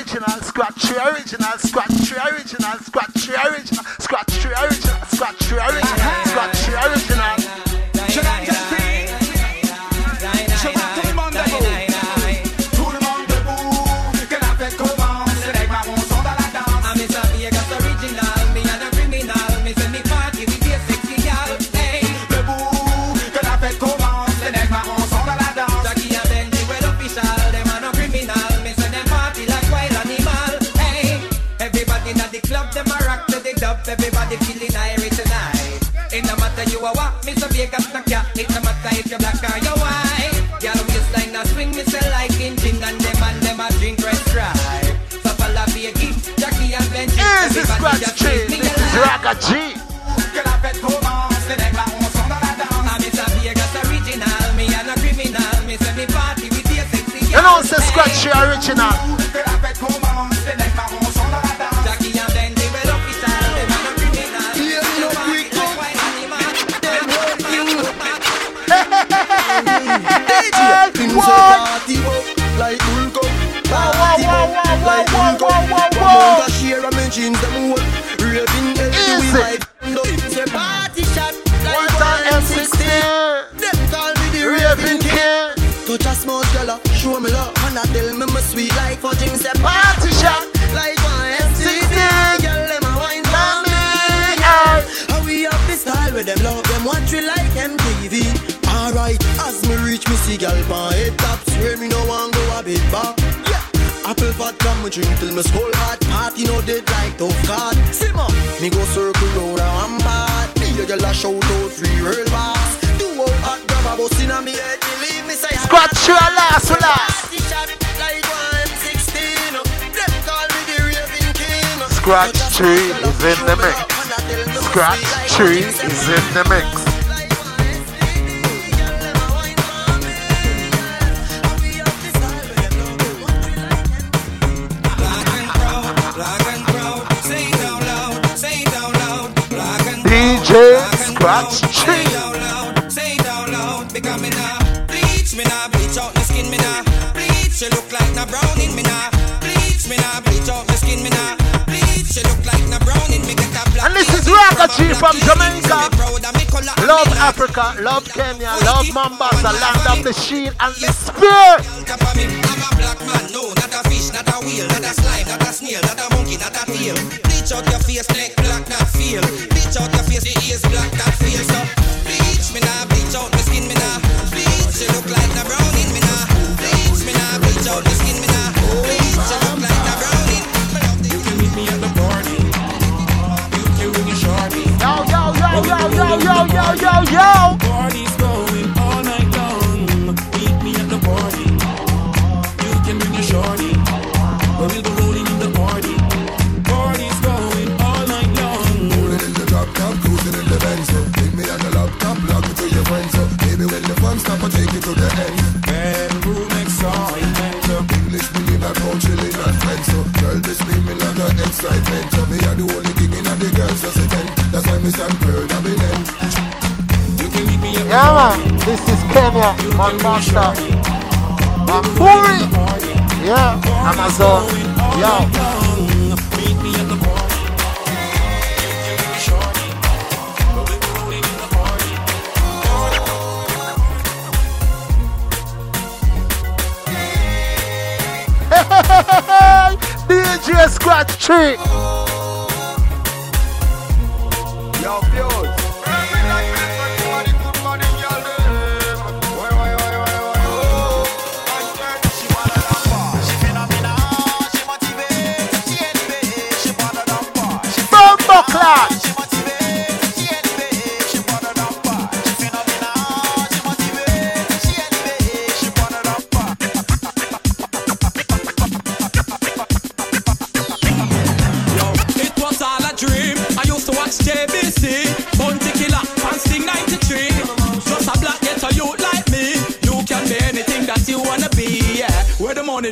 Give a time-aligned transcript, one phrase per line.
[0.00, 1.79] original, scratch original, scratch
[34.20, 35.80] everybody feeling irie tonight.
[36.12, 37.48] It no matter you are what, Mr.
[37.50, 38.26] Vegas the cat.
[38.36, 40.36] It no matter if you're black or you're white.
[40.60, 44.20] Girl waistline a swing, me say like engine, and them and them a drink red
[44.28, 44.96] stripe.
[45.08, 47.20] So follow Biggie, Jackie and Benji.
[47.46, 49.74] Easy scratch chain, this is Ragga G.
[50.34, 52.88] Que la fête commence, les nègres on son dans la danse.
[52.90, 53.26] I'm Mr.
[53.40, 55.56] Vegas original, me and a criminal.
[55.66, 57.24] Me say me party with the sexy.
[57.30, 59.19] You know, say scratch original.
[77.20, 77.84] Jeans them whole
[78.24, 82.80] Raving head to we say party shot like one M16
[83.60, 85.52] Them call me the raving king.
[85.84, 87.52] Touch a small girl show me love.
[87.66, 92.64] And I tell me my sweet like fudging Say party shot like one M16 Girl
[92.72, 93.82] them a wine for me.
[95.10, 98.24] How we have the style with them love them watch we like MTV
[98.70, 101.39] Alright, as me reach me see gal pan head top
[104.10, 106.00] Apple come me drink till me skull hot.
[106.10, 108.26] Party no dead like tough card Simmer.
[108.60, 112.26] Me go circle round and one part Me a gal a shout out free real
[112.26, 116.18] boss Do out hot grab a bus inna me head Believe me say Scratch your
[116.18, 117.30] last, last.
[117.30, 117.70] Party shot
[118.02, 119.54] like one sixteen.
[119.94, 121.78] Them call me the raving king.
[121.94, 123.78] Scratch 3 is in the mix.
[124.66, 125.06] Scratch
[125.38, 126.79] 3 is in the mix.
[141.20, 142.88] Scratch 3.
[142.88, 144.56] Say it out loud, because me nah
[144.88, 146.80] bleach, me nah bleach out my skin, me nah
[147.12, 147.60] bleach.
[147.60, 149.12] You look like na brown in me nah
[149.44, 151.36] bleach, me nah bleach out my skin, me nah
[151.68, 152.16] bleach.
[152.16, 153.84] You look like na brown in me get a black.
[153.84, 156.39] And this is Ragga G from Jamaica.
[156.86, 161.56] Love Africa, love Kenya, love Mombasa, land of the shield and the spear.
[167.40, 169.22] Bleach out your face black not feel.
[169.48, 171.42] Bleach out your face, the ears black not feel.
[171.44, 171.79] So
[211.60, 212.10] excitement.
[212.12, 214.26] So me the only king in the girls ten.
[214.50, 216.00] That's why me stand proud of me then.
[217.20, 218.58] You can meet me at the Yeah, man.
[218.64, 220.56] This is Kenya, my Master.
[221.68, 222.48] Mapuri.
[223.24, 224.48] Yeah, Amazon.
[225.00, 225.59] Yo.
[240.68, 241.89] Scratch 3.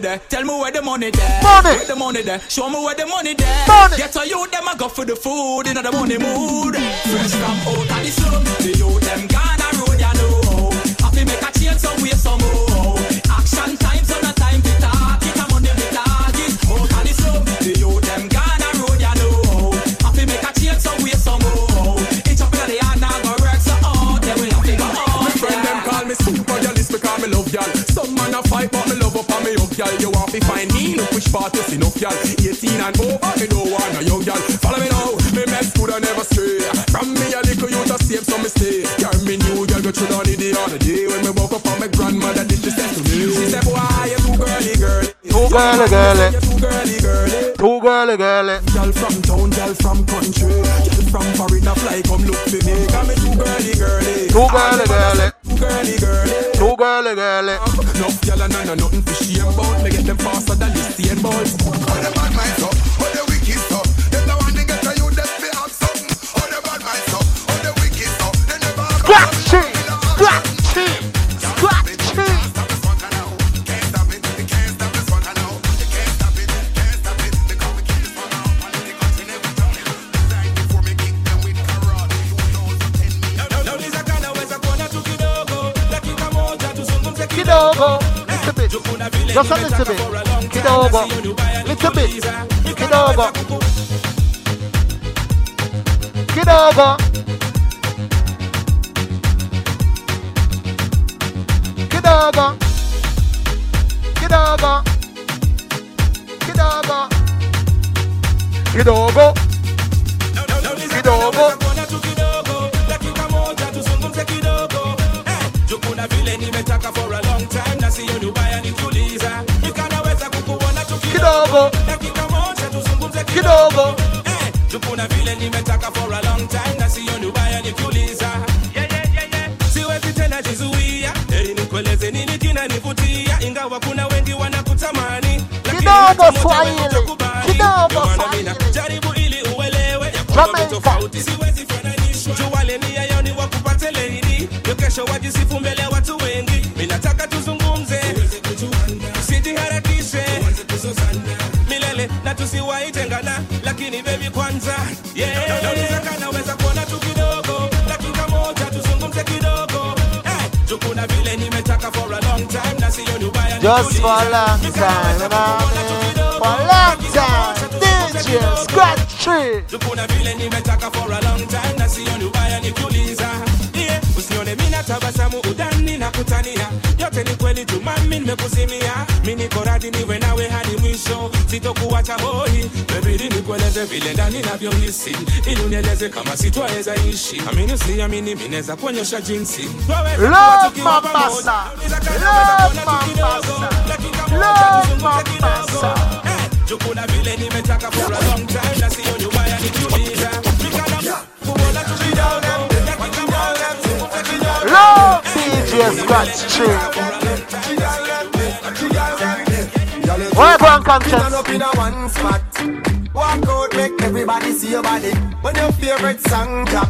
[0.08, 0.20] There?
[0.28, 1.42] Tell me where the money there.
[1.42, 1.76] Money.
[1.76, 2.40] Where the money there?
[2.48, 3.66] Show me where the money there.
[3.68, 3.96] Money.
[3.96, 6.74] Ghetto youth them a go for the food in the money mood.
[6.76, 10.70] Fresh from out of the slum, the youth them gone a road ya know.
[11.02, 12.28] Happy make a change some way somehow.
[12.28, 12.47] So no time to talk.
[12.47, 12.47] It a money we target.
[29.78, 30.98] Girl, you want to find me.
[30.98, 32.10] Look which part see, no girl.
[32.10, 34.42] 18 and over, me no want no young girl.
[34.58, 36.58] Follow me now, me mess good and never stray.
[36.90, 38.90] From me a little you just save some mistake.
[38.98, 41.64] Girl, me new girl, go through the day on the day when me woke up
[41.70, 43.30] on my grandmother, did she say to me?
[43.30, 43.78] She said, boy,
[44.10, 45.08] you too girly, girly.
[45.30, 46.28] Too girly, girly.
[46.34, 47.40] Too girly, girly.
[47.54, 48.56] Too girly, girly.
[48.74, 50.50] Girl from town, girl from country.
[50.50, 52.74] Girl from foreign, fly come look for me.
[52.90, 54.26] Got me too girly, girly.
[54.26, 55.37] Too girly, girly.
[55.58, 56.52] Girly, girly.
[56.54, 57.56] Too girly, girly.
[57.98, 59.82] No girl and no nothing for shame about.
[59.82, 61.18] Me get them faster than the stain
[96.48, 96.96] Kidogo.
[101.90, 102.56] Kidogo.
[104.14, 104.82] Kidogo.
[108.72, 109.34] Kidogo.
[123.26, 124.17] Kidogo.
[125.28, 125.34] Kidogo.
[125.34, 126.88] Jukuna vile nimetaka for a long time na siyo Dubai nikiuliza nikanaweza kukuona Kidogo.
[126.88, 126.88] dakika moja tuzungumze Kidogo.
[126.88, 129.32] Eh, Jukuna vile nimetaka for a long time na siyo Dubai nikiuliza yeah, yeah, yeah,
[129.32, 129.72] yeah.
[129.72, 136.42] siwezi tena jizuia heri nikueleze nini kinanivutia ingawa kuna wengi wanakutamani lakini Kidogo hata moja
[136.42, 136.76] Swahili.
[136.76, 137.52] wewe utakubali.
[137.52, 138.42] Kidogo Ndio maana Swahili.
[138.42, 140.70] mina jaribu ili uelewe kwamba Jamaica.
[140.70, 146.16] tofauti siwezi fananishwa juu wale nia ni wakupate lady ndio kesho wajisifu mbele ya watu
[146.16, 147.57] wengi mi nataka tuzungumze
[154.30, 154.74] kwanza
[155.14, 155.62] yeah.
[156.20, 159.94] Nauliza kuona tu kidogo dakika moja tuzungumze kidogo
[160.24, 164.10] Eh, juu kuna vile nimetaka for a long time na siyo ni ubaya Just for
[164.10, 166.14] a long time, kanaweza you know kuona tu what I mean?
[166.14, 167.68] kidogo, For a long time.
[167.80, 168.64] DJ.
[168.64, 169.62] Scratch Tree.
[169.70, 173.28] Tukuna vile nimetaka for a long time na sioni ubaya nikiuliza
[173.74, 178.92] usione Usione mina tabasamu udani na kutania yote ni kweli tu mami nimekuzimia
[179.24, 180.27] mimi niko radhi niwe nawe
[181.08, 185.16] hadi mwisho sitokuacha hoi bebidi nikueleze vile ndani navyohisi
[185.46, 191.52] ili unieleze kama sitwaweza ishi amini usiamini minaweza kuonyesha jinsi Twaweza Love tukiwa Mombasa.
[191.52, 191.52] pamoja.
[191.80, 193.88] Uliza kama Love unaweza kuona tu kidogo, Mombasa.
[193.88, 195.54] dakika moja Love tuzungumze kidogo.
[195.72, 195.94] Mombasa.
[196.24, 196.50] Eh,
[197.06, 198.90] vile nimetaka for a long time na
[199.26, 200.30] ubaya nikiuliza
[200.64, 200.96] Nikana
[201.46, 204.64] kuona tu kidogo, dakika moja tuzungumze kidogo.
[204.64, 207.07] Love DJ Scratch 3.
[210.78, 211.34] On conscience?
[211.34, 212.42] Up in a one spot.
[213.12, 215.10] Walk out, make everybody see your body.
[215.42, 216.88] When your favorite song drop,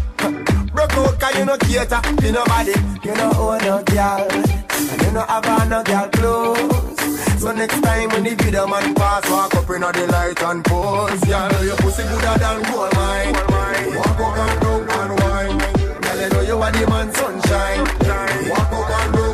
[0.75, 2.75] broke out, cause you no cater to nobody.
[3.03, 7.41] You know own no girl, and you no have no girl clothes.
[7.41, 11.25] So next time when the video man pass, walk up in the light and pose.
[11.25, 13.33] Girl, your pussy gooder than gold mine.
[13.97, 15.59] Walk up and down and wine.
[16.03, 17.85] Girl, you know you are the man sunshine.
[18.51, 19.28] Walk up and down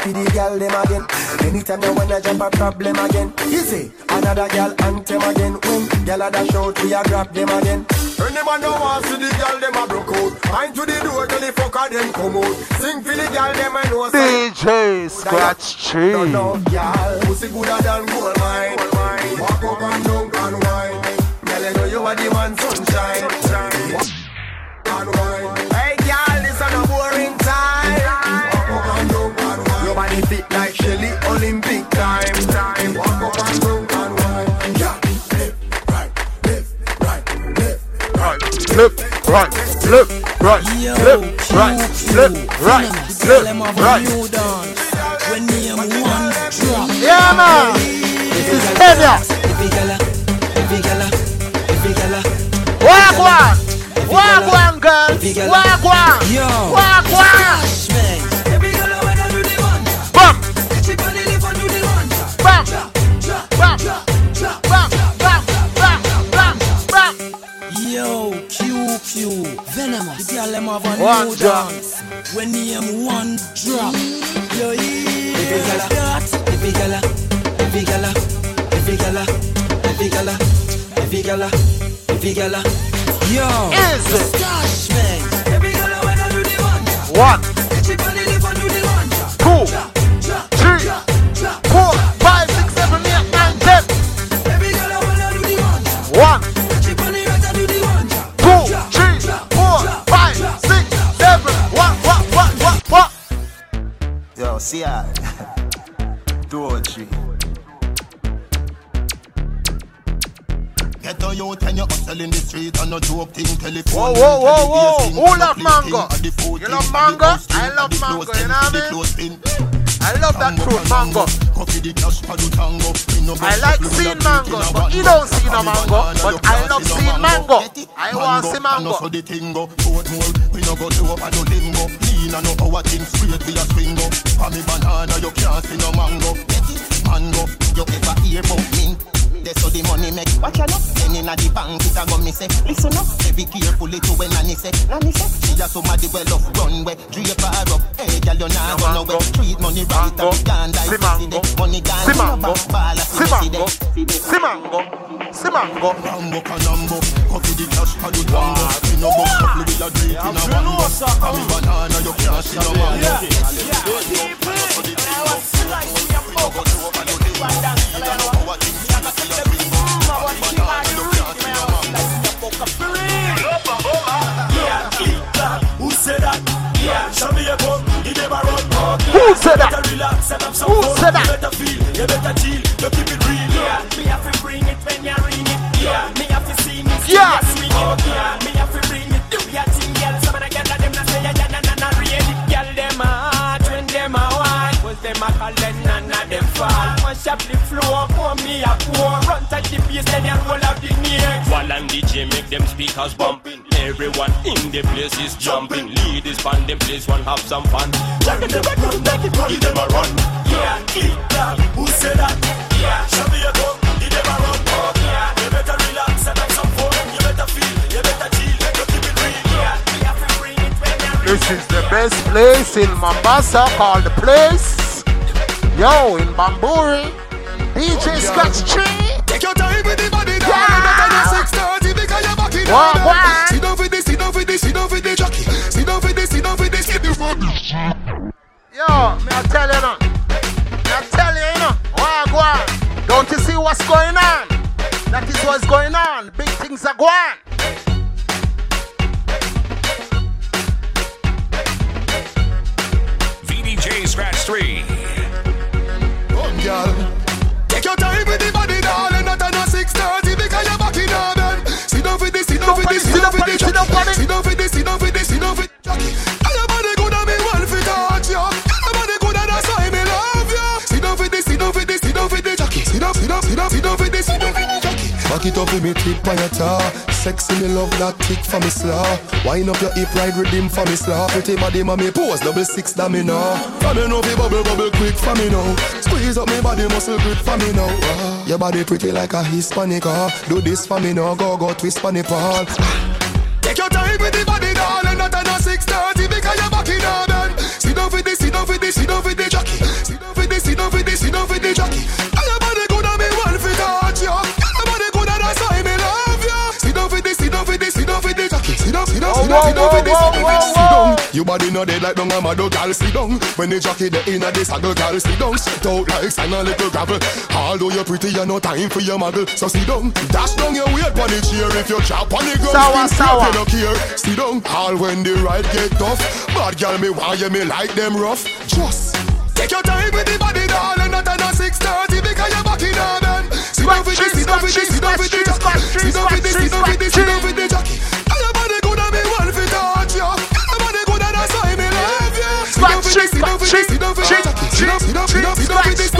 [0.00, 1.06] Bounce when you feed the girl them again.
[1.46, 3.32] Anytime you wanna jump a problem again.
[3.48, 5.52] He say, another girl anthem again.
[5.60, 7.86] When girl a dash out, we a grab them again.
[8.18, 10.52] When them a no want see the girl them a broke out.
[10.52, 12.56] Mind to the door till the fucker them come out.
[12.80, 14.50] Sing for the girl them and know say.
[14.50, 16.32] DJ Scratch No, Tree.
[16.32, 18.76] no, girl, pussy gooder than gold mine.
[19.40, 21.00] Walk up and down and wine.
[21.44, 23.19] Girl, you know you are the man sunshine.
[30.52, 32.34] Like Shelly, Olympic time.
[32.50, 32.94] time.
[32.94, 34.48] Walk up and down and wine.
[34.78, 34.96] Yeah,
[35.38, 35.56] left,
[35.90, 36.10] right,
[36.46, 36.68] left,
[37.00, 37.24] right,
[37.58, 37.80] left.
[38.18, 38.40] Right,
[38.76, 39.52] left, right,
[39.90, 40.10] left,
[40.42, 41.78] right, left, right,
[42.10, 42.90] left, right,
[43.24, 44.80] left, right.
[45.30, 46.88] When me and one drop.
[46.98, 47.74] Yeah, man.
[48.34, 49.14] This is Kenya.
[49.46, 49.96] Every gala,
[50.56, 51.08] every gala,
[51.70, 52.20] every gala.
[52.80, 53.54] Wagwan.
[54.08, 55.10] Wagwan, girl.
[55.48, 56.18] Wagwan.
[56.34, 56.48] Yo.
[56.74, 58.19] Wagwan.
[70.40, 71.68] Girl them have a One new drop.
[71.68, 72.00] dance.
[72.34, 73.94] when name one drop.
[74.56, 76.20] Yo, every gala,
[76.52, 77.00] every gala,
[77.64, 78.10] every gala,
[78.72, 79.24] every gala,
[79.84, 80.34] every gala,
[80.96, 81.50] every gala,
[82.08, 82.60] every gala.
[83.34, 84.26] Yo, Is it?
[84.32, 85.20] Stash man,
[85.54, 86.84] every gala when I do the one.
[87.28, 87.42] One,
[87.84, 89.99] Chip on the lip and do the one drop.
[104.70, 105.02] See I.
[106.48, 107.08] Two or three.
[111.02, 114.14] Get on youth and you hustle in the street and no joke thing Whoa, telephone.
[114.14, 114.98] whoa, whoa, whoa.
[114.98, 116.06] television, Who love mango?
[116.06, 117.26] thing, the food You love mango?
[117.50, 119.34] I love mango, you know what I mean?
[120.02, 121.26] I love that fruit, mango.
[121.50, 122.94] Coffee the cash for the tango.
[123.10, 125.98] Me no I like seeing mango, drink in a but he don't see no mango,
[126.14, 127.58] but I can't love see no seeing mango.
[127.66, 127.88] Get it?
[127.98, 128.94] I want see mango.
[132.28, 132.28] Also the tingo.
[132.28, 132.28] Portmore, we no go to up and no lingo.
[132.28, 134.06] Lean and no our thing straight we a swingo.
[134.36, 136.34] For me banana, you can't see no mango.
[137.08, 137.42] Mango,
[137.76, 138.98] you ever hear about mint?
[139.40, 140.28] That's how the money make.
[140.42, 140.68] Watch out,
[141.00, 142.46] then inna the bank it a go me say.
[142.68, 144.68] Listen up, say be careful it to when nanny say.
[144.86, 146.94] Nanny say, she a somebody well off runway.
[147.08, 149.16] Drape her up, hey girl you nah No run mango.
[149.16, 149.32] away.
[149.32, 152.52] Treat money right and gone pussy Money gone, See you no mango.
[152.68, 152.99] ball
[153.32, 153.66] a See see mango.
[153.68, 154.80] See mango.
[155.32, 155.92] See mango.
[156.02, 158.64] Mango canambo, coffee the cash for the tango.
[158.82, 160.74] Me no box couple with a drink in a mango.
[160.82, 163.12] And me banana you can't see no mango.
[175.78, 176.38] Who said that?
[176.82, 177.80] Yeah, show me a gun.
[178.04, 178.70] You never run.
[179.12, 179.70] Who said that?
[179.70, 181.26] Better relax and have some Who said that?
[181.26, 183.19] You better feel, you better chill, you keep it
[187.10, 187.40] Girl,
[195.02, 195.50] them a
[195.84, 196.44] none of them
[197.48, 198.06] the floor,
[198.44, 199.18] me a pour.
[199.26, 201.50] Run the then roll the neck.
[201.50, 203.64] While and DJ make them speakers bumping.
[203.76, 205.92] Everyone in the place is jumping.
[205.94, 207.90] Ladies band them place one have some fun.
[208.20, 209.02] Jack them a run,
[209.48, 210.10] give them a run.
[210.46, 211.58] Yeah, eat that.
[211.74, 212.36] Who said that?
[212.80, 213.79] Yeah, show me a
[221.30, 225.04] This is the best place in Mombasa called the place.
[225.78, 227.06] Yo, in Bamburi.
[227.70, 228.82] DJ oh, Scratch 3.
[229.26, 230.50] Take your time with the body down.
[230.50, 230.82] Yeah.
[230.82, 233.06] Better than six thirty because you're back in Wah, order.
[233.06, 233.46] wah.
[233.46, 235.44] Sit down for this, sit down for this, sit down for this jockey.
[235.70, 237.38] Sit down for this, sit down for this, get the phone.
[238.74, 238.90] Yo,
[239.22, 240.02] me I tell you now.
[240.02, 241.78] Me I tell you, you know.
[241.94, 243.06] Why go on?
[243.06, 244.50] Don't you see what's going on?
[245.14, 246.32] That is what's going on.
[246.36, 247.38] Big things are going.
[247.38, 247.49] VDJ
[254.20, 254.84] Scratch 3.
[256.28, 256.92] Come, girl.
[257.68, 259.24] Take your time with the body, darling.
[259.24, 261.70] Not on a six thirty because you're back in order.
[261.88, 264.72] Sit down for this, sit down for this, sit down for this, Sit down this.
[264.72, 265.29] sit down this,
[275.30, 276.82] Back it up with me tip on your tar.
[277.14, 279.06] Sexy me love that tick for me slaw.
[279.46, 281.28] Wind up your hip ride redeem for me slaw.
[281.28, 283.38] Pretty body mommy pose double six that me know.
[283.78, 285.76] For me know fi bubble bubble quick for me now.
[286.02, 287.86] Squeeze up me body muscle grip for me now.
[287.86, 290.04] Ah, your body pretty like a Hispanic.
[290.04, 290.34] ah.
[290.48, 291.36] Do this for me now.
[291.36, 292.66] Go go twist for me Paul.
[293.62, 295.18] Take your time with the body, darling.
[295.18, 297.54] Not on a six thirty because you're back in order.
[297.78, 299.78] Sit down for this, sit down for this, sit down for this jockey.
[300.02, 302.19] Sit down for this, sit down for this, sit down for this jockey.
[309.40, 310.66] Sit down, sit down, down, sit down sit down for this.
[310.68, 311.16] Sit down.
[311.32, 312.92] Your body no dead like down a mad gal.
[312.92, 313.30] Sit down.
[313.56, 315.18] When the jockey the inna the saddle, gal.
[315.18, 315.56] Sit down.
[315.58, 317.18] Sit out like sand a little gravel.
[317.54, 319.48] Although you're pretty, you no time for your muggle.
[319.56, 320.10] So sit down.
[320.28, 321.70] Dash down your weight on the chair.
[321.78, 323.46] If you chop on the ground, Sour, sour.
[323.46, 323.96] you no care.
[324.18, 324.62] Sit down.
[324.68, 326.20] All when the ride get tough.
[326.48, 328.44] Bad gal me why you me like them rough.
[328.66, 329.16] Just
[329.54, 331.10] take your time with the body, darling.
[331.10, 333.40] Not on a six thirty because you're back in order.
[333.72, 335.78] Sit down for this, sit down for this, sit down for this, sit down for
[335.78, 337.09] this, sit down for this, sit down for this,
[343.70, 344.14] sit down,
[345.30, 346.10] sit down, sit down for this.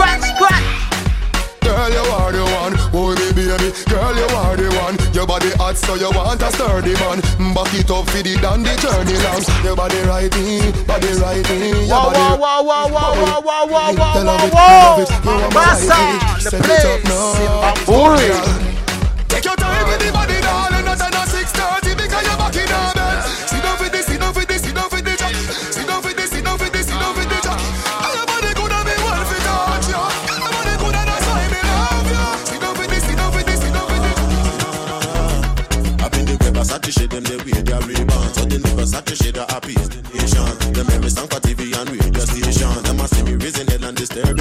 [1.61, 3.45] Girl, you are the one, boy, baby.
[3.87, 4.97] Girl, you are the one.
[5.13, 7.21] Your body hot, so you want a sturdy man.
[7.53, 9.43] Back it up for the the journey long.
[9.63, 11.71] Your body righty, body righty.
[11.87, 15.09] Your Whoa, body whoa, whoa, whoa, whoa, whoa, whoa, whoa, You whoa, love it,
[18.55, 18.70] whoa,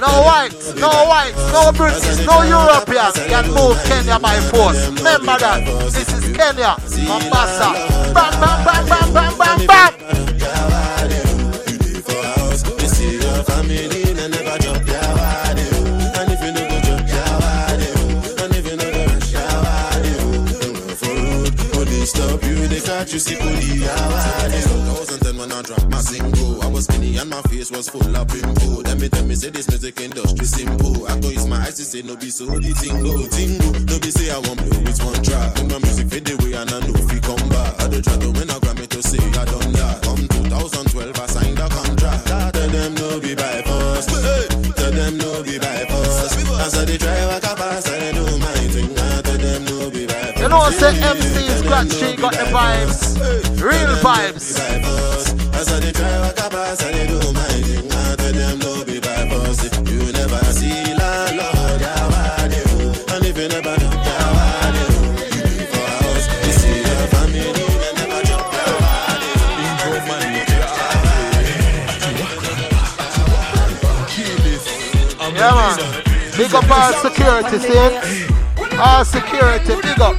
[0.00, 4.88] no whites, no whites, no British, no Europeans can move Kenya by force.
[4.88, 5.64] Remember that.
[5.92, 6.76] This is Kenya,
[7.06, 7.72] Mombasa.
[8.14, 9.92] Bam, bam, bam, bam, bam, bam, bam.
[11.68, 11.80] You,
[24.66, 26.59] 2010 when I dropped my single,
[27.20, 28.80] and my face was full of pimple.
[28.80, 31.06] Let me tell me, say this music industry simple.
[31.06, 33.72] I go use my eyes to say, no be so the tingle, tingle.
[33.84, 35.54] No be say I won't blow with one track.
[35.56, 37.76] When my music fade away and I know if we come back.
[37.80, 40.00] I don't try to win a Grammy to say I done that.
[40.02, 42.24] Come 2012, I signed a contract.
[42.56, 44.08] Tell them no be by force.
[44.08, 44.44] Hey,
[44.80, 46.40] Tell them no be by force.
[46.64, 48.90] As I they try walk a pass, I do my thing.
[48.96, 50.40] I Tell them no be by force.
[50.40, 53.20] You know, say MC Scratch Street got the vibes.
[53.60, 55.39] Real vibes.
[55.60, 57.92] As I dey try walk a pass, I dey do my thing.
[57.92, 59.64] I tell them no be by force.
[59.90, 62.64] You never see landlord, yawa dey.
[62.66, 63.14] Oh.
[63.14, 64.88] And if you never know, yawa dey.
[64.88, 65.36] Oh.
[65.36, 70.40] You be for house, you see your family, they never chop yawa dey.
[75.34, 75.76] Yeah, man.
[76.36, 78.26] Big up our security, see?
[78.76, 80.16] Our security, big up.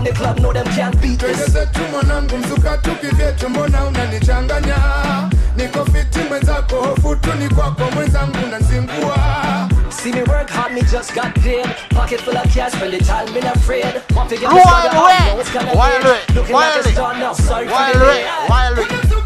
[0.00, 1.52] On the club, know them can't beat Twende this.
[1.52, 4.76] zetu mwanangu, mzuka tukivyetu, mbona unanichanganya?
[5.56, 9.16] Niko fiti mwenzako, hofu tu ni kwako, mwenzangu nanzingua.
[9.90, 11.66] See me work hard, me just got paid.
[11.94, 14.00] Pocket full of cash, spend the time, been afraid.
[14.16, 15.16] Want to get Wild this other Red.
[15.18, 16.10] house, know it's kinda Wild dead.
[16.10, 16.36] Red.
[16.36, 18.14] Looking like Wild a star now, sorry for Wild the Red.
[18.24, 18.48] day.
[18.48, 19.19] Wild Red.